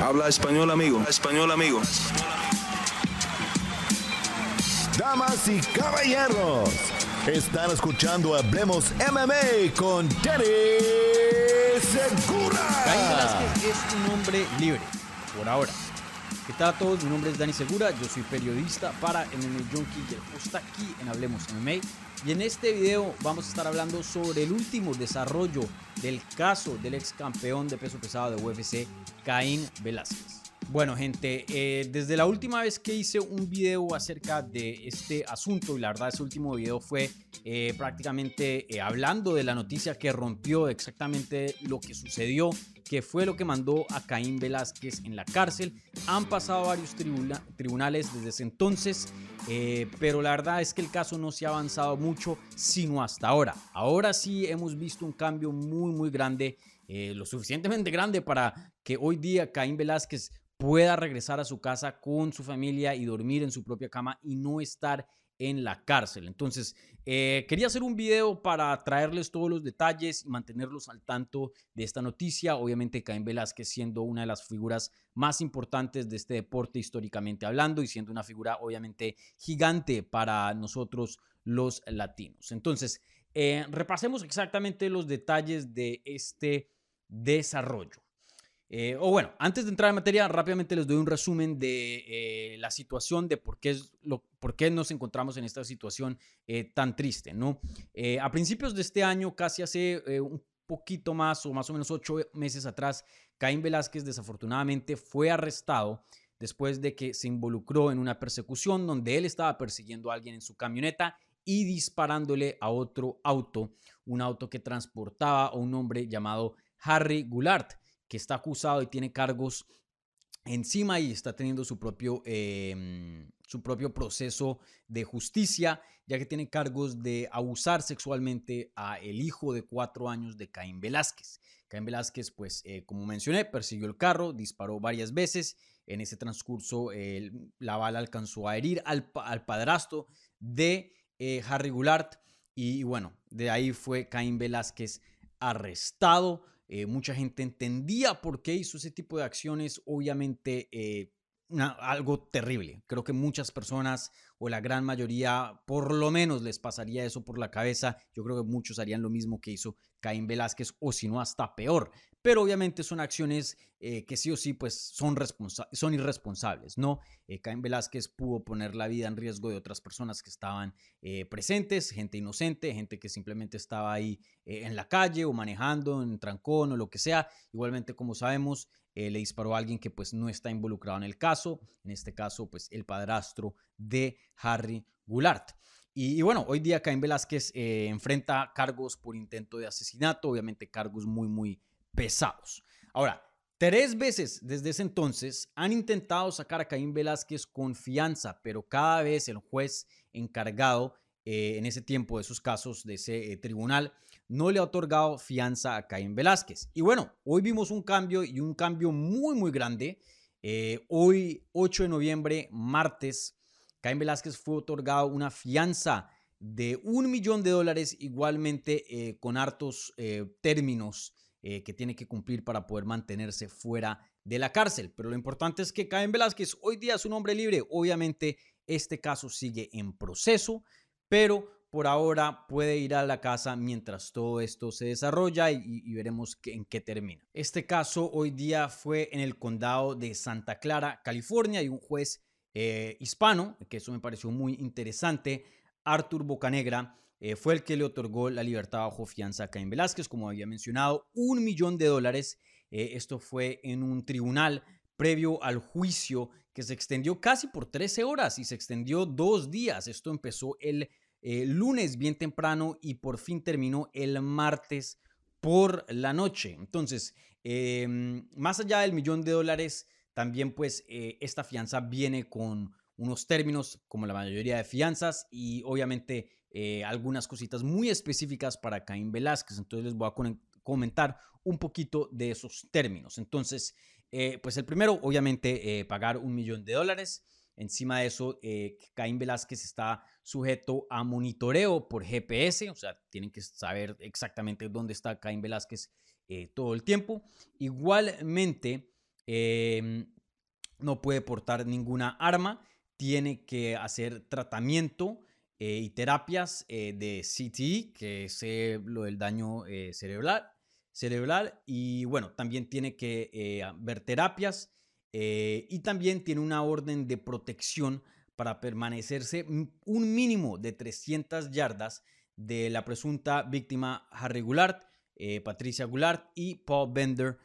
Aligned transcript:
Habla 0.00 0.28
español, 0.28 0.70
amigo. 0.70 1.02
Español, 1.08 1.50
amigo. 1.50 1.80
Damas 4.96 5.48
y 5.48 5.60
caballeros, 5.60 6.70
están 7.26 7.70
escuchando 7.72 8.36
Hablemos 8.36 8.92
MMA 9.10 9.74
con 9.76 10.08
Danny 10.22 10.44
Segura. 11.80 12.60
Caín 12.84 13.08
Velázquez 13.08 13.64
es 13.64 13.94
un 13.94 14.12
hombre 14.12 14.46
libre, 14.60 14.80
por 15.36 15.48
ahora. 15.48 15.72
¿Qué 16.48 16.54
tal 16.54 16.70
a 16.70 16.78
todos? 16.78 17.04
Mi 17.04 17.10
nombre 17.10 17.30
es 17.30 17.36
Dani 17.36 17.52
Segura, 17.52 17.90
yo 17.90 18.08
soy 18.08 18.22
periodista 18.22 18.90
para 19.02 19.26
MMA 19.26 19.70
Junkie 19.70 20.02
y 20.10 20.14
el 20.14 20.56
aquí 20.56 20.94
en 20.98 21.10
Hablemos 21.10 21.42
MMA. 21.52 21.72
Y 22.24 22.32
en 22.32 22.40
este 22.40 22.72
video 22.72 23.14
vamos 23.20 23.44
a 23.44 23.48
estar 23.50 23.66
hablando 23.66 24.02
sobre 24.02 24.44
el 24.44 24.52
último 24.52 24.94
desarrollo 24.94 25.60
del 26.00 26.22
caso 26.38 26.78
del 26.78 26.94
ex 26.94 27.12
campeón 27.12 27.68
de 27.68 27.76
peso 27.76 27.98
pesado 27.98 28.34
de 28.34 28.42
UFC, 28.42 28.86
Caín 29.26 29.68
Velázquez. 29.82 30.47
Bueno, 30.70 30.94
gente, 30.94 31.46
eh, 31.48 31.88
desde 31.90 32.14
la 32.14 32.26
última 32.26 32.60
vez 32.60 32.78
que 32.78 32.92
hice 32.94 33.18
un 33.18 33.48
video 33.48 33.94
acerca 33.94 34.42
de 34.42 34.86
este 34.86 35.24
asunto, 35.26 35.78
y 35.78 35.80
la 35.80 35.88
verdad 35.88 36.08
ese 36.08 36.22
último 36.22 36.56
video 36.56 36.78
fue 36.78 37.10
eh, 37.42 37.72
prácticamente 37.78 38.66
eh, 38.68 38.78
hablando 38.78 39.32
de 39.32 39.44
la 39.44 39.54
noticia 39.54 39.94
que 39.94 40.12
rompió 40.12 40.68
exactamente 40.68 41.54
lo 41.62 41.80
que 41.80 41.94
sucedió, 41.94 42.50
que 42.84 43.00
fue 43.00 43.24
lo 43.24 43.34
que 43.34 43.46
mandó 43.46 43.86
a 43.88 44.04
Caín 44.04 44.38
Velázquez 44.38 45.04
en 45.06 45.16
la 45.16 45.24
cárcel. 45.24 45.72
Han 46.06 46.26
pasado 46.26 46.66
varios 46.66 46.94
tribunales 47.56 48.12
desde 48.12 48.28
ese 48.28 48.42
entonces, 48.42 49.08
pero 49.98 50.20
la 50.20 50.32
verdad 50.32 50.60
es 50.60 50.74
que 50.74 50.82
el 50.82 50.90
caso 50.90 51.16
no 51.16 51.32
se 51.32 51.46
ha 51.46 51.48
avanzado 51.48 51.96
mucho, 51.96 52.36
sino 52.54 53.02
hasta 53.02 53.28
ahora. 53.28 53.54
Ahora 53.72 54.12
sí 54.12 54.46
hemos 54.46 54.76
visto 54.76 55.06
un 55.06 55.12
cambio 55.12 55.50
muy, 55.50 55.92
muy 55.92 56.10
grande. 56.10 56.58
lo 56.88 57.24
suficientemente 57.24 57.90
grande 57.90 58.20
para 58.22 58.72
que 58.82 58.96
hoy 58.98 59.16
día 59.16 59.52
Caín 59.52 59.76
Velázquez 59.76 60.30
pueda 60.58 60.96
regresar 60.96 61.40
a 61.40 61.44
su 61.44 61.60
casa 61.60 62.00
con 62.00 62.32
su 62.32 62.42
familia 62.42 62.94
y 62.94 63.04
dormir 63.04 63.42
en 63.42 63.52
su 63.52 63.64
propia 63.64 63.88
cama 63.88 64.18
y 64.22 64.36
no 64.36 64.60
estar 64.60 65.06
en 65.38 65.62
la 65.62 65.84
cárcel. 65.84 66.26
Entonces, 66.26 66.74
eh, 67.06 67.46
quería 67.48 67.68
hacer 67.68 67.84
un 67.84 67.94
video 67.94 68.42
para 68.42 68.82
traerles 68.82 69.30
todos 69.30 69.48
los 69.48 69.62
detalles 69.62 70.24
y 70.24 70.28
mantenerlos 70.28 70.88
al 70.88 71.00
tanto 71.02 71.52
de 71.74 71.84
esta 71.84 72.02
noticia. 72.02 72.56
Obviamente, 72.56 73.04
Caín 73.04 73.24
Velázquez 73.24 73.68
siendo 73.68 74.02
una 74.02 74.22
de 74.22 74.26
las 74.26 74.46
figuras 74.46 74.90
más 75.14 75.40
importantes 75.40 76.08
de 76.08 76.16
este 76.16 76.34
deporte 76.34 76.80
históricamente 76.80 77.46
hablando 77.46 77.82
y 77.82 77.86
siendo 77.86 78.10
una 78.10 78.24
figura 78.24 78.58
obviamente 78.60 79.16
gigante 79.36 80.02
para 80.02 80.52
nosotros 80.54 81.18
los 81.44 81.82
latinos. 81.86 82.50
Entonces, 82.50 83.00
eh, 83.32 83.64
repasemos 83.70 84.24
exactamente 84.24 84.90
los 84.90 85.06
detalles 85.06 85.72
de 85.72 86.02
este 86.04 86.68
desarrollo. 87.06 88.07
Eh, 88.70 88.96
o 89.00 89.10
bueno, 89.10 89.32
antes 89.38 89.64
de 89.64 89.70
entrar 89.70 89.88
en 89.88 89.94
materia, 89.94 90.28
rápidamente 90.28 90.76
les 90.76 90.86
doy 90.86 90.96
un 90.96 91.06
resumen 91.06 91.58
de 91.58 92.04
eh, 92.06 92.58
la 92.58 92.70
situación, 92.70 93.26
de 93.26 93.38
por 93.38 93.58
qué, 93.58 93.70
es 93.70 93.92
por 94.38 94.56
qué 94.56 94.70
nos 94.70 94.90
encontramos 94.90 95.38
en 95.38 95.44
esta 95.44 95.64
situación 95.64 96.18
eh, 96.46 96.64
tan 96.64 96.94
triste, 96.94 97.32
¿no? 97.32 97.60
a 98.20 98.30
principios 98.30 98.74
de 98.74 98.82
este 98.82 99.02
año, 99.02 99.34
casi 99.34 99.62
hace 99.62 100.02
un 100.20 100.42
poquito 100.66 101.14
más 101.14 101.46
o 101.46 101.52
más 101.52 101.68
o 101.70 101.72
menos 101.72 101.90
ocho 101.90 102.16
meses 102.34 102.66
atrás, 102.66 103.04
Caín 103.38 103.62
Velázquez 103.62 104.04
desafortunadamente 104.04 104.96
fue 104.96 105.30
arrestado 105.30 106.04
después 106.38 106.80
de 106.80 106.94
que 106.94 107.14
se 107.14 107.26
involucró 107.26 107.90
en 107.90 107.98
una 107.98 108.18
persecución 108.18 108.86
donde 108.86 109.16
él 109.16 109.24
estaba 109.24 109.56
persiguiendo 109.56 110.10
a 110.10 110.14
alguien 110.14 110.34
en 110.34 110.40
su 110.40 110.56
camioneta 110.56 111.16
y 111.44 111.64
disparándole 111.64 112.58
a 112.60 112.68
otro 112.70 113.20
auto, 113.24 113.72
un 114.04 114.20
auto 114.20 114.50
que 114.50 114.60
transportaba 114.60 115.46
a 115.46 115.54
un 115.54 115.72
hombre 115.74 116.06
llamado 116.06 116.54
Harry 116.80 117.24
Goulart 117.26 117.72
que 118.08 118.16
está 118.16 118.34
acusado 118.36 118.82
y 118.82 118.86
tiene 118.86 119.12
cargos 119.12 119.66
encima 120.44 120.98
y 120.98 121.12
está 121.12 121.36
teniendo 121.36 121.64
su 121.64 121.78
propio, 121.78 122.22
em, 122.24 123.30
su 123.46 123.62
propio 123.62 123.92
proceso 123.92 124.58
de 124.86 125.04
justicia, 125.04 125.80
ya 126.06 126.18
que 126.18 126.26
tiene 126.26 126.48
cargos 126.48 127.02
de 127.02 127.28
abusar 127.30 127.82
sexualmente 127.82 128.72
a 128.74 128.98
el 128.98 129.20
hijo 129.20 129.52
de 129.52 129.62
cuatro 129.62 130.08
años 130.08 130.36
de 130.36 130.50
Caín 130.50 130.80
Velázquez. 130.80 131.40
Caín 131.68 131.84
Velázquez, 131.84 132.30
pues, 132.30 132.62
eh, 132.64 132.84
como 132.86 133.04
mencioné, 133.04 133.44
persiguió 133.44 133.86
el 133.86 133.98
carro, 133.98 134.32
disparó 134.32 134.80
varias 134.80 135.12
veces. 135.12 135.56
En 135.86 136.00
ese 136.00 136.16
transcurso, 136.16 136.90
la 137.58 137.76
bala 137.76 137.98
alcanzó 137.98 138.46
a 138.46 138.58
herir 138.58 138.82
al, 138.84 139.10
al 139.14 139.46
padrastro 139.46 140.06
de 140.38 140.92
eh, 141.18 141.42
Harry 141.46 141.70
Goulart. 141.70 142.16
Y, 142.54 142.80
y 142.80 142.82
bueno, 142.82 143.16
de 143.30 143.50
ahí 143.50 143.72
fue 143.72 144.08
Caín 144.08 144.38
Velázquez 144.38 145.00
arrestado. 145.40 146.44
Eh, 146.68 146.86
mucha 146.86 147.14
gente 147.14 147.42
entendía 147.42 148.20
por 148.20 148.42
qué 148.42 148.54
hizo 148.54 148.76
ese 148.76 148.90
tipo 148.90 149.16
de 149.18 149.24
acciones, 149.24 149.80
obviamente 149.86 150.68
eh, 150.70 151.12
algo 151.80 152.20
terrible. 152.20 152.82
Creo 152.86 153.04
que 153.04 153.12
muchas 153.12 153.50
personas 153.50 154.12
o 154.38 154.48
la 154.48 154.60
gran 154.60 154.84
mayoría 154.84 155.62
por 155.66 155.92
lo 155.92 156.10
menos 156.10 156.42
les 156.42 156.58
pasaría 156.58 157.04
eso 157.04 157.24
por 157.24 157.38
la 157.38 157.50
cabeza. 157.50 157.98
Yo 158.14 158.22
creo 158.24 158.36
que 158.36 158.48
muchos 158.48 158.78
harían 158.78 159.02
lo 159.02 159.10
mismo 159.10 159.40
que 159.40 159.52
hizo 159.52 159.76
Caín 160.00 160.26
Velázquez 160.26 160.74
o 160.78 160.92
si 160.92 161.08
no 161.08 161.20
hasta 161.20 161.54
peor. 161.54 161.90
Pero 162.20 162.42
obviamente 162.42 162.82
son 162.82 163.00
acciones 163.00 163.56
eh, 163.80 164.04
que 164.04 164.16
sí 164.16 164.30
o 164.30 164.36
sí 164.36 164.52
pues 164.52 164.74
son, 164.74 165.16
son 165.72 165.94
irresponsables, 165.94 166.76
¿no? 166.76 166.98
Eh, 167.28 167.40
Caín 167.40 167.62
Velázquez 167.62 168.08
pudo 168.08 168.42
poner 168.42 168.74
la 168.74 168.88
vida 168.88 169.06
en 169.06 169.16
riesgo 169.16 169.50
de 169.50 169.56
otras 169.56 169.80
personas 169.80 170.22
que 170.22 170.30
estaban 170.30 170.74
eh, 171.00 171.26
presentes, 171.26 171.90
gente 171.90 172.18
inocente, 172.18 172.74
gente 172.74 172.98
que 172.98 173.08
simplemente 173.08 173.56
estaba 173.56 173.92
ahí 173.92 174.20
en 174.44 174.74
la 174.74 174.88
calle 174.88 175.24
o 175.26 175.32
manejando 175.32 176.02
en 176.02 176.18
trancón 176.18 176.72
o 176.72 176.76
lo 176.76 176.90
que 176.90 176.98
sea. 176.98 177.28
Igualmente 177.52 177.94
como 177.94 178.14
sabemos 178.14 178.68
le 178.98 179.18
disparó 179.18 179.54
a 179.54 179.58
alguien 179.58 179.78
que 179.78 179.90
pues 179.90 180.12
no 180.12 180.28
está 180.28 180.50
involucrado 180.50 180.98
en 180.98 181.04
el 181.04 181.16
caso, 181.16 181.60
en 181.84 181.92
este 181.92 182.14
caso 182.14 182.50
pues 182.50 182.68
el 182.70 182.84
padrastro 182.84 183.54
de 183.76 184.18
Harry 184.36 184.84
Goulart. 185.06 185.52
Y, 186.00 186.22
bueno, 186.22 186.44
hoy 186.46 186.60
día 186.60 186.80
Caín 186.80 187.00
Velázquez 187.00 187.50
enfrenta 187.54 188.52
cargos 188.54 188.96
por 188.96 189.16
intento 189.16 189.58
de 189.58 189.66
asesinato, 189.66 190.28
obviamente 190.28 190.70
cargos 190.70 191.06
muy, 191.06 191.26
muy 191.26 191.60
pesados. 191.92 192.62
Ahora, 192.92 193.20
tres 193.58 193.98
veces 193.98 194.38
desde 194.46 194.70
ese 194.70 194.82
entonces 194.82 195.50
han 195.56 195.72
intentado 195.72 196.30
sacar 196.30 196.60
a 196.60 196.68
Caín 196.68 196.94
Velázquez 196.94 197.46
con 197.46 197.74
fianza, 197.74 198.40
pero 198.42 198.62
cada 198.68 199.02
vez 199.02 199.28
el 199.28 199.38
juez 199.38 199.88
encargado 200.12 200.94
eh, 201.24 201.58
en 201.58 201.66
ese 201.66 201.82
tiempo 201.82 202.16
de 202.16 202.22
esos 202.22 202.40
casos 202.40 202.84
de 202.84 202.94
ese 202.94 203.32
eh, 203.32 203.36
tribunal 203.36 203.92
no 204.28 204.50
le 204.50 204.58
ha 204.58 204.62
otorgado 204.62 205.18
fianza 205.18 205.76
a 205.76 205.86
Caín 205.86 206.14
Velázquez. 206.14 206.70
Y 206.74 206.82
bueno, 206.82 207.12
hoy 207.24 207.42
vimos 207.42 207.70
un 207.70 207.82
cambio 207.82 208.22
y 208.22 208.40
un 208.40 208.54
cambio 208.54 208.92
muy, 208.92 209.34
muy 209.34 209.50
grande. 209.50 210.00
Eh, 210.42 210.84
hoy, 210.88 211.46
8 211.52 211.84
de 211.84 211.88
noviembre, 211.88 212.48
martes, 212.52 213.36
Caín 213.80 213.98
Velázquez 213.98 214.36
fue 214.36 214.56
otorgado 214.56 215.06
una 215.06 215.30
fianza 215.30 216.08
de 216.38 216.80
un 216.84 217.10
millón 217.10 217.42
de 217.42 217.50
dólares, 217.50 217.96
igualmente 217.98 219.16
con 219.20 219.36
hartos 219.36 219.92
términos 220.40 221.12
eh, 221.40 221.62
que 221.62 221.72
tiene 221.72 221.94
que 221.94 222.08
cumplir 222.08 222.42
para 222.42 222.66
poder 222.66 222.84
mantenerse 222.84 223.48
fuera 223.48 224.00
de 224.24 224.40
la 224.40 224.50
cárcel. 224.50 224.90
Pero 224.90 225.08
lo 225.08 225.14
importante 225.14 225.62
es 225.62 225.72
que 225.72 225.86
Caen 225.86 226.10
Velázquez 226.10 226.56
hoy 226.62 226.76
día 226.76 226.96
es 226.96 227.04
un 227.04 227.12
hombre 227.12 227.32
libre. 227.32 227.62
Obviamente 227.70 228.38
este 228.66 229.00
caso 229.00 229.28
sigue 229.28 229.70
en 229.72 229.96
proceso, 229.96 230.64
pero 231.08 231.57
por 231.70 231.86
ahora 231.86 232.46
puede 232.46 232.78
ir 232.78 232.94
a 232.94 233.04
la 233.04 233.20
casa 233.20 233.54
mientras 233.56 234.12
todo 234.12 234.40
esto 234.40 234.72
se 234.72 234.86
desarrolla 234.86 235.50
y, 235.50 235.92
veremos 235.92 236.38
en 236.46 236.64
qué 236.64 236.80
termina. 236.80 237.22
Este 237.32 237.66
caso 237.66 238.10
hoy 238.10 238.30
día 238.30 238.68
fue 238.68 239.08
en 239.12 239.20
el 239.20 239.38
condado 239.38 239.94
de 239.94 240.14
Santa 240.14 240.58
Clara, 240.58 241.02
California, 241.04 241.62
y 241.62 241.68
un 241.68 241.78
juez 241.78 242.24
eh, 242.54 242.96
hispano, 243.00 243.56
que 243.68 243.76
eso 243.76 243.92
me 243.92 244.00
pareció 244.00 244.30
muy 244.30 244.54
interesante, 244.54 245.44
Arthur 245.84 246.24
Bocanegra, 246.24 246.98
eh, 247.20 247.36
fue 247.36 247.54
el 247.54 247.64
que 247.64 247.76
le 247.76 247.84
otorgó 247.84 248.30
la 248.30 248.42
libertad 248.42 248.80
bajo 248.80 249.04
fianza 249.04 249.44
a 249.44 249.50
Caín 249.50 249.70
Velázquez, 249.70 250.08
como 250.08 250.28
había 250.28 250.46
mencionado, 250.46 251.08
un 251.14 251.44
millón 251.44 251.76
de 251.76 251.86
dólares. 251.86 252.38
Eh, 252.70 252.90
esto 252.94 253.18
fue 253.18 253.60
en 253.64 253.82
un 253.82 254.04
tribunal 254.04 254.62
previo 254.96 255.42
al 255.42 255.58
juicio 255.58 256.30
que 256.52 256.62
se 256.62 256.74
extendió 256.74 257.20
casi 257.20 257.48
por 257.48 257.66
13 257.66 258.04
horas 258.04 258.38
y 258.38 258.44
se 258.44 258.54
extendió 258.54 259.06
dos 259.06 259.50
días. 259.50 259.88
Esto 259.88 260.10
empezó 260.10 260.56
el 260.60 260.88
eh, 261.22 261.46
lunes 261.46 261.98
bien 261.98 262.16
temprano 262.16 262.78
y 262.80 262.94
por 262.94 263.18
fin 263.18 263.42
terminó 263.42 263.90
el 263.92 264.20
martes 264.22 265.00
por 265.40 265.84
la 265.88 266.12
noche. 266.12 266.56
Entonces, 266.58 267.14
em, 267.44 268.28
más 268.36 268.60
allá 268.60 268.80
del 268.80 268.92
millón 268.92 269.22
de 269.22 269.32
dólares, 269.32 269.86
también 270.14 270.52
pues 270.52 270.84
esta 270.88 271.44
fianza 271.44 271.80
viene 271.80 272.28
con 272.28 272.72
unos 272.96 273.28
términos 273.28 273.80
como 273.86 274.04
la 274.06 274.14
mayoría 274.14 274.56
de 274.56 274.64
fianzas 274.64 275.28
y 275.30 275.62
obviamente 275.64 276.28
eh, 276.50 276.82
algunas 276.84 277.28
cositas 277.28 277.62
muy 277.62 277.90
específicas 277.90 278.56
para 278.56 278.84
Caín 278.84 279.12
Velázquez. 279.12 279.58
Entonces 279.58 279.84
les 279.84 279.94
voy 279.94 280.08
a 280.08 280.14
comentar 280.62 281.18
un 281.44 281.58
poquito 281.58 282.08
de 282.12 282.30
esos 282.30 282.68
términos. 282.70 283.18
Entonces, 283.18 283.74
eh, 284.10 284.38
pues 284.42 284.56
el 284.56 284.64
primero, 284.64 284.98
obviamente, 285.02 285.78
eh, 285.78 285.84
pagar 285.84 286.16
un 286.16 286.34
millón 286.34 286.64
de 286.64 286.72
dólares. 286.72 287.24
Encima 287.58 288.00
de 288.00 288.06
eso, 288.06 288.40
Caín 288.94 289.18
Velázquez 289.18 289.64
está 289.64 290.02
sujeto 290.22 290.86
a 290.90 291.04
monitoreo 291.04 291.88
por 291.88 292.04
GPS, 292.04 292.70
o 292.70 292.74
sea, 292.74 292.98
tienen 293.10 293.30
que 293.30 293.40
saber 293.40 293.96
exactamente 294.00 294.68
dónde 294.68 294.92
está 294.92 295.18
Caín 295.18 295.40
Velázquez 295.40 295.90
todo 296.54 296.74
el 296.74 296.82
tiempo. 296.82 297.22
Igualmente, 297.58 298.92
em, 299.26 300.06
no 300.78 301.02
puede 301.02 301.20
portar 301.20 301.66
ninguna 301.66 302.10
arma, 302.20 302.62
tiene 302.96 303.44
que 303.44 303.76
hacer 303.76 304.20
tratamiento 304.28 305.20
eh, 305.58 305.78
y 305.78 305.90
terapias 305.90 306.64
eh, 306.68 306.94
de 306.96 307.22
CTE, 307.22 307.92
que 307.92 308.24
es 308.26 308.42
eh, 308.42 308.80
lo 308.84 309.04
del 309.04 309.18
daño 309.18 309.64
cerebral, 309.92 310.50
cerebral, 310.92 311.60
y 311.66 312.04
bueno, 312.04 312.32
también 312.32 312.68
tiene 312.68 312.96
que 312.96 313.62
ver 313.78 314.00
terapias 314.00 314.72
y 315.12 315.78
también 315.80 316.24
tiene 316.24 316.40
una 316.40 316.62
orden 316.62 317.08
de 317.08 317.16
protección 317.16 318.02
para 318.36 318.60
permanecerse 318.60 319.44
un 319.44 320.14
mínimo 320.14 320.58
de 320.58 320.72
300 320.72 321.50
yardas 321.50 322.02
de 322.36 322.70
la 322.70 322.84
presunta 322.84 323.42
víctima 323.42 324.06
Harry 324.10 324.42
Goulart, 324.42 324.84
Patricia 325.44 325.86
Goulart 325.86 326.30
y 326.34 326.56
Paul 326.56 326.92
Bender, 326.92 327.38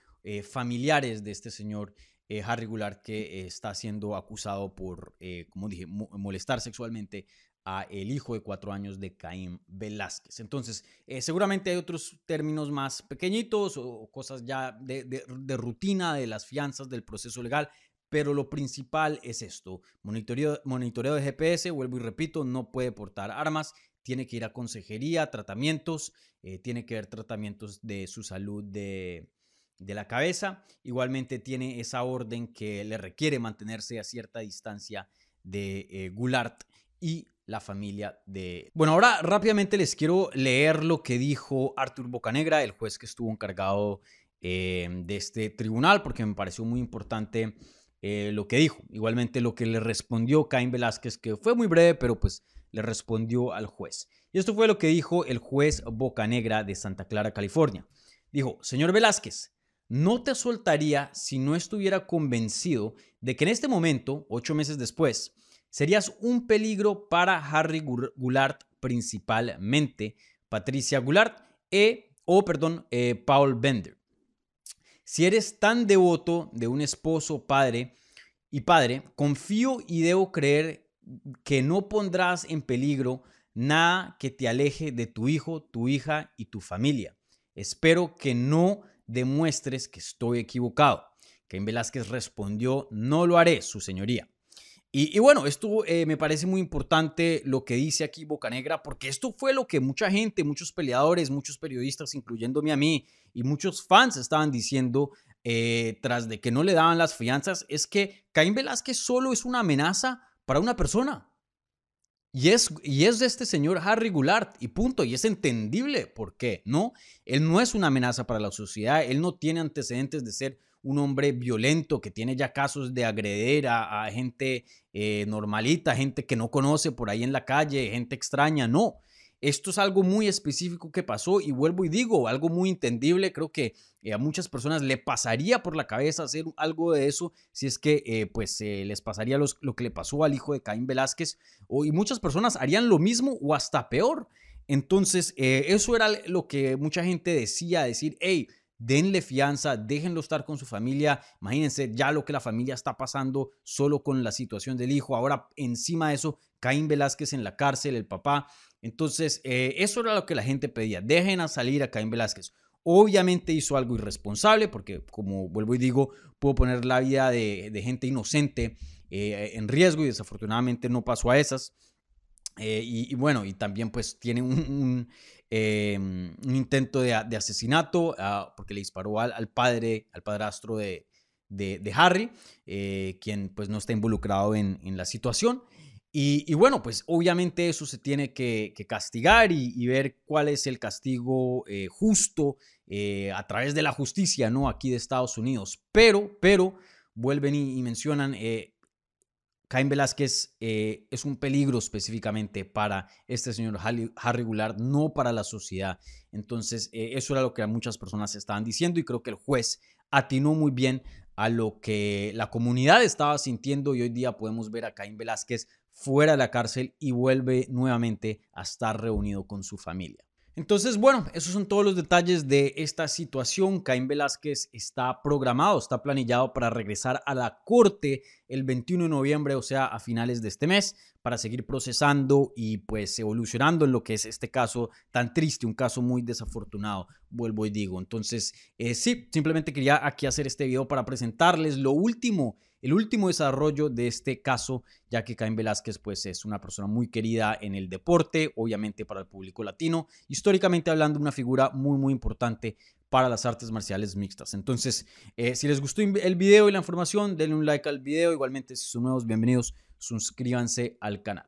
familiares 0.43 1.23
de 1.23 1.31
este 1.31 1.51
señor 1.51 1.95
Harry 2.41 2.65
Goulart 2.65 3.01
que 3.01 3.45
está 3.45 3.75
siendo 3.75 4.15
acusado 4.15 4.73
por, 4.73 5.15
como 5.49 5.67
dije, 5.69 5.85
molestar 5.85 6.61
sexualmente 6.61 7.25
a 7.65 7.83
el 7.89 8.11
hijo 8.11 8.33
de 8.33 8.41
cuatro 8.41 8.71
años 8.71 8.99
de 8.99 9.15
Caín 9.15 9.61
Velázquez. 9.67 10.39
Entonces, 10.39 10.83
eh, 11.07 11.21
seguramente 11.21 11.69
hay 11.69 11.77
otros 11.77 12.19
términos 12.25 12.71
más 12.71 13.01
pequeñitos 13.01 13.77
o 13.77 14.09
cosas 14.11 14.43
ya 14.43 14.71
de, 14.73 15.23
rutina 15.57 16.13
de 16.13 16.27
las 16.27 16.45
fianzas 16.45 16.89
del 16.89 17.03
proceso 17.03 17.41
legal, 17.41 17.69
pero 18.09 18.33
lo 18.33 18.49
principal 18.49 19.19
es 19.23 19.41
esto. 19.41 19.81
Monitoreo, 20.01 20.59
monitoreo 20.65 21.15
de 21.15 21.21
GPS, 21.21 21.71
vuelvo 21.71 21.97
y 21.97 22.01
repito, 22.01 22.43
no 22.43 22.69
puede 22.69 22.91
portar 22.91 23.31
armas, 23.31 23.73
tiene 24.03 24.27
que 24.27 24.35
ir 24.35 24.43
a 24.43 24.51
consejería, 24.51 25.31
tratamientos, 25.31 26.11
eh, 26.41 26.59
tiene 26.59 26.85
que 26.85 26.95
ver 26.95 27.07
tratamientos 27.07 27.79
de 27.81 28.07
su 28.07 28.23
salud 28.23 28.63
de, 28.65 29.29
la 29.79 30.07
cabeza. 30.07 30.63
Igualmente 30.83 31.39
tiene 31.39 31.79
esa 31.79 32.03
orden 32.03 32.53
que 32.53 32.83
le 32.83 32.97
requiere 32.97 33.39
mantenerse 33.39 33.99
a 33.99 34.03
cierta 34.03 34.39
distancia 34.39 35.09
de 35.43 35.87
eh, 35.89 36.09
Goulart 36.09 36.63
y 36.99 37.27
la 37.45 37.59
familia 37.59 38.19
de... 38.25 38.71
Bueno, 38.73 38.93
ahora 38.93 39.21
rápidamente 39.21 39.77
les 39.77 39.95
quiero 39.95 40.29
leer 40.33 40.83
lo 40.83 41.03
que 41.03 41.17
dijo 41.17 41.73
Artur 41.75 42.07
Bocanegra, 42.07 42.63
el 42.63 42.71
juez 42.71 42.97
que 42.97 43.05
estuvo 43.05 43.29
encargado 43.29 44.01
eh, 44.41 44.87
de 44.89 45.17
este 45.17 45.49
tribunal, 45.49 46.01
porque 46.01 46.25
me 46.25 46.35
pareció 46.35 46.63
muy 46.63 46.79
importante 46.79 47.55
eh, 48.01 48.31
lo 48.33 48.47
que 48.47 48.57
dijo. 48.57 48.83
Igualmente 48.89 49.41
lo 49.41 49.55
que 49.55 49.65
le 49.65 49.79
respondió 49.79 50.47
Caín 50.47 50.71
Velázquez, 50.71 51.17
que 51.17 51.35
fue 51.35 51.55
muy 51.55 51.67
breve, 51.67 51.95
pero 51.95 52.19
pues 52.19 52.43
le 52.71 52.81
respondió 52.81 53.53
al 53.53 53.65
juez. 53.65 54.09
Y 54.31 54.39
esto 54.39 54.55
fue 54.55 54.67
lo 54.67 54.77
que 54.77 54.87
dijo 54.87 55.25
el 55.25 55.37
juez 55.37 55.83
Bocanegra 55.85 56.63
de 56.63 56.75
Santa 56.75 57.05
Clara, 57.07 57.33
California. 57.33 57.87
Dijo, 58.31 58.57
señor 58.61 58.91
Velázquez, 58.91 59.52
no 59.93 60.23
te 60.23 60.33
soltaría 60.33 61.11
si 61.13 61.37
no 61.37 61.55
estuviera 61.55 62.07
convencido 62.07 62.95
de 63.21 63.35
que 63.35 63.45
en 63.45 63.49
este 63.49 63.67
momento, 63.67 64.25
ocho 64.29 64.55
meses 64.55 64.77
después, 64.77 65.33
Serías 65.73 66.13
un 66.19 66.45
peligro 66.45 67.09
para 67.09 67.35
Harry 67.39 67.79
Goulart 67.79 68.61
principalmente, 68.79 70.15
Patricia 70.47 70.99
Goulart 70.99 71.39
e, 71.71 72.11
o, 72.25 72.45
perdón, 72.45 72.85
eh, 72.91 73.15
Paul 73.15 73.55
Bender. 73.55 73.97
Si 75.03 75.25
eres 75.25 75.57
tan 75.57 75.87
devoto 75.87 76.51
de 76.53 76.67
un 76.67 76.79
esposo, 76.79 77.47
padre 77.47 77.95
y 78.51 78.61
padre, 78.61 79.09
confío 79.15 79.79
y 79.87 80.01
debo 80.01 80.31
creer 80.31 80.91
que 81.43 81.63
no 81.63 81.89
pondrás 81.89 82.45
en 82.47 82.61
peligro 82.61 83.23
nada 83.55 84.15
que 84.19 84.29
te 84.29 84.47
aleje 84.47 84.91
de 84.91 85.07
tu 85.07 85.27
hijo, 85.27 85.63
tu 85.63 85.89
hija 85.89 86.35
y 86.37 86.45
tu 86.45 86.61
familia. 86.61 87.17
Espero 87.55 88.15
que 88.15 88.35
no 88.35 88.83
demuestres 89.07 89.87
que 89.87 89.99
estoy 89.99 90.39
equivocado. 90.39 91.05
Cain 91.47 91.65
Velázquez 91.65 92.09
respondió, 92.09 92.87
no 92.91 93.27
lo 93.27 93.37
haré, 93.37 93.61
su 93.61 93.79
señoría. 93.79 94.29
Y, 94.95 95.17
bueno, 95.17 95.47
esto 95.47 95.83
eh, 95.87 96.05
me 96.05 96.17
parece 96.17 96.45
muy 96.45 96.61
importante 96.61 97.41
lo 97.45 97.65
que 97.65 97.73
dice 97.73 98.03
aquí 98.03 98.25
Bocanegra, 98.25 98.83
porque 98.83 99.07
esto 99.07 99.33
fue 99.35 99.51
lo 99.51 99.65
que 99.65 99.79
mucha 99.79 100.11
gente, 100.11 100.43
muchos 100.43 100.71
peleadores, 100.71 101.31
muchos 101.31 101.57
periodistas, 101.57 102.13
incluyéndome 102.13 102.71
a 102.71 102.77
mí, 102.77 103.07
y 103.33 103.41
muchos 103.41 103.87
fans 103.87 104.17
estaban 104.17 104.51
diciendo 104.51 105.09
eh, 105.43 105.97
tras 106.03 106.29
de 106.29 106.39
que 106.39 106.51
no 106.51 106.61
le 106.61 106.73
daban 106.73 106.99
las 106.99 107.15
fianzas, 107.15 107.65
es 107.69 107.87
que 107.87 108.27
Caín 108.31 108.53
Velázquez 108.53 108.97
solo 108.97 109.33
es 109.33 109.45
una 109.45 109.61
amenaza 109.61 110.21
para 110.45 110.59
una 110.59 110.75
persona. 110.75 111.32
Y 112.35 112.49
es, 112.49 112.73
y 112.81 113.05
es 113.05 113.19
de 113.19 113.27
este 113.27 113.45
señor 113.45 113.79
Harry 113.83 114.09
Goulart, 114.09 114.55
y 114.59 114.69
punto, 114.69 115.03
y 115.03 115.13
es 115.13 115.23
entendible 115.23 116.07
por 116.07 116.35
qué, 116.35 116.63
¿no? 116.65 116.93
Él 117.25 117.47
no 117.47 117.61
es 117.61 117.75
una 117.75 117.87
amenaza 117.87 118.25
para 118.25 118.39
la 118.39 118.51
sociedad, 118.51 119.03
él 119.03 119.21
no 119.21 119.35
tiene 119.35 119.59
antecedentes 119.59 120.25
de 120.25 120.31
ser 120.31 120.59
un 120.81 120.97
hombre 120.97 121.31
violento 121.31 122.01
que 122.01 122.09
tiene 122.09 122.35
ya 122.35 122.51
casos 122.51 122.91
de 122.95 123.05
agreder 123.05 123.67
a, 123.67 124.09
gente 124.11 124.65
eh, 124.93 125.25
normalita, 125.27 125.95
gente 125.95 126.25
que 126.25 126.35
no 126.35 126.49
conoce 126.49 126.91
por 126.91 127.11
ahí 127.11 127.23
en 127.23 127.33
la 127.33 127.45
calle, 127.45 127.91
gente 127.91 128.15
extraña, 128.15 128.67
no. 128.67 128.95
Esto 129.43 129.71
es 129.71 129.77
algo 129.77 130.03
muy 130.03 130.29
específico 130.29 130.89
que 130.89 131.03
pasó 131.03 131.41
y 131.41 131.51
vuelvo 131.51 131.83
y 131.83 131.89
digo, 131.89 132.29
algo 132.29 132.47
muy 132.47 132.69
entendible, 132.69 133.33
creo 133.33 133.51
que 133.51 133.75
eh, 134.01 134.13
a 134.13 134.17
muchas 134.17 134.47
personas 134.47 134.81
le 134.81 134.97
pasaría 134.97 135.61
por 135.61 135.75
la 135.75 135.85
cabeza 135.85 136.23
hacer 136.23 136.45
algo 136.55 136.93
de 136.93 137.07
eso 137.07 137.33
si 137.51 137.67
es 137.67 137.77
que 137.77 138.03
eh, 138.05 138.25
pues 138.25 138.61
les 138.61 139.01
pasaría 139.01 139.37
lo 139.37 139.75
que 139.75 139.83
le 139.83 139.91
pasó 139.91 140.23
al 140.23 140.33
hijo 140.33 140.53
de 140.53 140.61
Caín 140.61 140.87
Velázquez 140.87 141.39
o, 141.67 141.83
y 141.83 141.91
muchas 141.91 142.21
personas 142.21 142.55
harían 142.55 142.87
lo 142.87 142.99
mismo 142.99 143.37
o 143.41 143.53
hasta 143.53 143.89
peor. 143.89 144.29
Entonces, 144.69 145.33
eso 145.35 145.93
era 145.93 146.07
lo 146.25 146.47
que 146.47 146.77
mucha 146.77 147.03
gente 147.03 147.35
decía, 147.35 147.83
decir, 147.83 148.15
hey, 148.21 148.47
denle 148.77 149.21
fianza, 149.21 149.77
déjenlo 149.77 150.19
estar 150.19 150.45
con 150.45 150.57
su 150.57 150.65
familia. 150.65 151.21
Imagínense 151.41 151.91
ya 151.93 152.13
lo 152.13 152.23
que 152.23 152.33
la 152.33 152.39
familia 152.39 152.75
está 152.75 152.95
pasando 152.97 153.51
solo 153.63 154.03
con 154.03 154.23
la 154.23 154.31
situación 154.31 154.77
del 154.77 154.91
hijo. 154.91 155.17
Ahora, 155.17 155.49
encima 155.57 156.09
de 156.09 156.15
eso, 156.15 156.39
Caín 156.59 156.87
Velázquez 156.87 157.33
en 157.33 157.43
la 157.43 157.55
cárcel, 157.55 157.95
el 157.95 158.05
papá. 158.05 158.47
Entonces, 158.83 159.41
eh, 159.43 159.75
eso 159.77 160.01
era 160.01 160.13
lo 160.13 160.25
que 160.25 160.35
la 160.35 160.43
gente 160.43 160.69
pedía. 160.69 161.01
Dejen 161.01 161.39
a 161.39 161.47
salir 161.47 161.81
a 161.81 161.89
Caín 161.89 162.09
Velázquez. 162.11 162.53
Obviamente 162.83 163.53
hizo 163.53 163.77
algo 163.77 163.95
irresponsable, 163.95 164.67
porque 164.67 165.03
como 165.05 165.47
vuelvo 165.49 165.73
y 165.73 165.77
digo, 165.77 166.11
puedo 166.37 166.53
poner 166.53 166.83
la 166.83 166.99
vida 166.99 167.31
de, 167.31 167.81
gente 167.83 168.07
inocente 168.07 168.77
eh, 169.09 169.51
en 169.53 169.69
riesgo 169.69 170.03
y 170.03 170.07
desafortunadamente 170.07 170.89
no 170.89 171.03
pasó 171.03 171.31
a 171.31 171.39
esas. 171.39 171.73
Eh, 172.57 172.81
y, 172.83 173.15
bueno, 173.15 173.45
y 173.45 173.53
también 173.53 173.89
pues 173.89 174.19
tiene 174.19 174.41
un, 174.41 175.07
un 175.49 176.55
intento 176.55 177.01
de, 177.01 177.13
asesinato 177.13 178.15
ah, 178.17 178.53
porque 178.57 178.73
le 178.73 178.81
disparó 178.81 179.19
al, 179.19 179.47
padre, 179.47 180.07
al 180.11 180.23
padrastro 180.23 180.77
de, 180.77 181.05
Harry, 181.95 182.31
eh, 182.65 183.17
quien 183.21 183.49
pues 183.49 183.69
no 183.69 183.77
está 183.77 183.93
involucrado 183.93 184.55
en, 184.55 184.97
la 184.97 185.05
situación. 185.05 185.63
Y, 186.15 186.53
bueno, 186.53 186.83
pues 186.83 187.03
obviamente 187.07 187.69
eso 187.69 187.87
se 187.87 187.97
tiene 187.97 188.33
que, 188.33 188.73
castigar 188.87 189.51
y, 189.51 189.87
ver 189.87 190.19
cuál 190.25 190.47
es 190.47 190.67
el 190.67 190.77
castigo 190.77 191.65
eh, 191.67 191.87
justo 191.89 192.57
eh, 192.85 193.31
a 193.31 193.47
través 193.47 193.73
de 193.73 193.81
la 193.81 193.91
justicia, 193.91 194.51
¿no? 194.51 194.69
Aquí 194.69 194.91
de 194.91 194.97
Estados 194.97 195.39
Unidos. 195.39 195.81
Pero, 195.91 196.37
pero, 196.39 196.75
vuelven 197.15 197.55
y, 197.55 197.81
mencionan, 197.81 198.35
Caín 199.73 199.89
Velázquez 199.89 200.55
eh, 200.59 201.07
es 201.09 201.25
un 201.25 201.35
peligro 201.35 201.79
específicamente 201.79 202.63
para 202.63 203.07
este 203.27 203.53
señor 203.53 203.79
Harry 203.81 204.43
Goulart, 204.43 204.77
no 204.77 205.13
para 205.13 205.31
la 205.31 205.43
sociedad. 205.43 205.99
Entonces, 206.31 206.91
eh, 206.93 207.13
eso 207.13 207.33
era 207.33 207.41
lo 207.41 207.55
que 207.55 207.65
muchas 207.65 207.97
personas 207.97 208.35
estaban 208.35 208.63
diciendo 208.63 208.99
y 208.99 209.03
creo 209.03 209.23
que 209.23 209.31
el 209.31 209.35
juez 209.35 209.81
atinó 210.11 210.53
muy 210.53 210.69
bien 210.69 211.01
a 211.35 211.49
lo 211.49 211.79
que 211.79 212.31
la 212.35 212.51
comunidad 212.51 213.01
estaba 213.01 213.35
sintiendo 213.39 213.95
y 213.95 214.03
hoy 214.03 214.09
día 214.09 214.37
podemos 214.37 214.69
ver 214.69 214.85
a 214.85 214.93
Caín 214.93 215.17
Velázquez 215.17 215.67
fuera 215.93 216.33
de 216.33 216.37
la 216.37 216.51
cárcel 216.51 216.95
y 216.99 217.11
vuelve 217.11 217.67
nuevamente 217.69 218.41
a 218.51 218.63
estar 218.63 218.99
reunido 218.99 219.45
con 219.45 219.63
su 219.63 219.77
familia. 219.77 220.23
Entonces, 220.55 220.97
bueno, 220.97 221.25
esos 221.33 221.51
son 221.51 221.65
todos 221.65 221.83
los 221.83 221.95
detalles 221.95 222.47
de 222.47 222.75
esta 222.77 223.07
situación. 223.07 223.81
Caín 223.81 224.07
Velázquez 224.07 224.69
está 224.71 225.19
programado, 225.23 225.79
está 225.79 226.03
planillado 226.03 226.53
para 226.53 226.69
regresar 226.69 227.23
a 227.25 227.33
la 227.33 227.63
corte 227.65 228.21
el 228.47 228.63
21 228.63 229.05
de 229.05 229.09
noviembre, 229.09 229.55
o 229.55 229.63
sea, 229.63 229.85
a 229.87 229.99
finales 229.99 230.43
de 230.43 230.49
este 230.49 230.67
mes, 230.67 230.95
para 231.23 231.39
seguir 231.39 231.65
procesando 231.65 232.53
y 232.55 232.77
pues 232.77 233.17
evolucionando 233.17 233.85
en 233.85 233.93
lo 233.93 234.03
que 234.03 234.13
es 234.13 234.27
este 234.27 234.51
caso 234.51 234.91
tan 235.09 235.33
triste, 235.33 235.65
un 235.65 235.73
caso 235.73 236.03
muy 236.03 236.21
desafortunado, 236.21 237.07
vuelvo 237.33 237.65
y 237.65 237.69
digo. 237.69 237.99
Entonces, 237.99 238.53
eh, 238.77 238.95
sí, 238.95 239.27
simplemente 239.31 239.73
quería 239.73 240.05
aquí 240.05 240.25
hacer 240.25 240.47
este 240.47 240.65
video 240.65 240.87
para 240.87 241.05
presentarles 241.05 241.77
lo 241.77 241.91
último 241.91 242.57
el 242.83 242.91
último 242.91 243.29
desarrollo 243.29 243.89
de 243.89 244.07
este 244.07 244.41
caso, 244.41 244.83
ya 245.09 245.23
que 245.23 245.37
Caín 245.37 245.55
Velázquez 245.55 245.99
pues, 245.99 246.25
es 246.25 246.43
una 246.43 246.59
persona 246.59 246.85
muy 246.85 247.07
querida 247.07 247.57
en 247.59 247.75
el 247.75 247.87
deporte, 247.87 248.51
obviamente 248.57 249.05
para 249.05 249.21
el 249.21 249.25
público 249.25 249.63
latino, 249.63 250.07
históricamente 250.27 250.91
hablando, 250.91 251.17
una 251.17 251.31
figura 251.31 251.69
muy, 251.69 251.97
muy 251.97 252.11
importante 252.11 252.75
para 253.09 253.29
las 253.29 253.45
artes 253.45 253.71
marciales 253.71 254.17
mixtas. 254.17 254.53
Entonces, 254.53 255.05
eh, 255.37 255.55
si 255.55 255.69
les 255.69 255.79
gustó 255.79 256.01
el 256.01 256.35
video 256.35 256.67
y 256.67 256.73
la 256.73 256.79
información, 256.79 257.37
denle 257.37 257.55
un 257.55 257.65
like 257.65 257.87
al 257.87 257.99
video. 257.99 258.33
Igualmente, 258.33 258.75
si 258.75 258.85
son 258.85 259.03
nuevos, 259.03 259.25
bienvenidos, 259.25 259.73
suscríbanse 259.97 260.97
al 260.99 261.23
canal. 261.23 261.47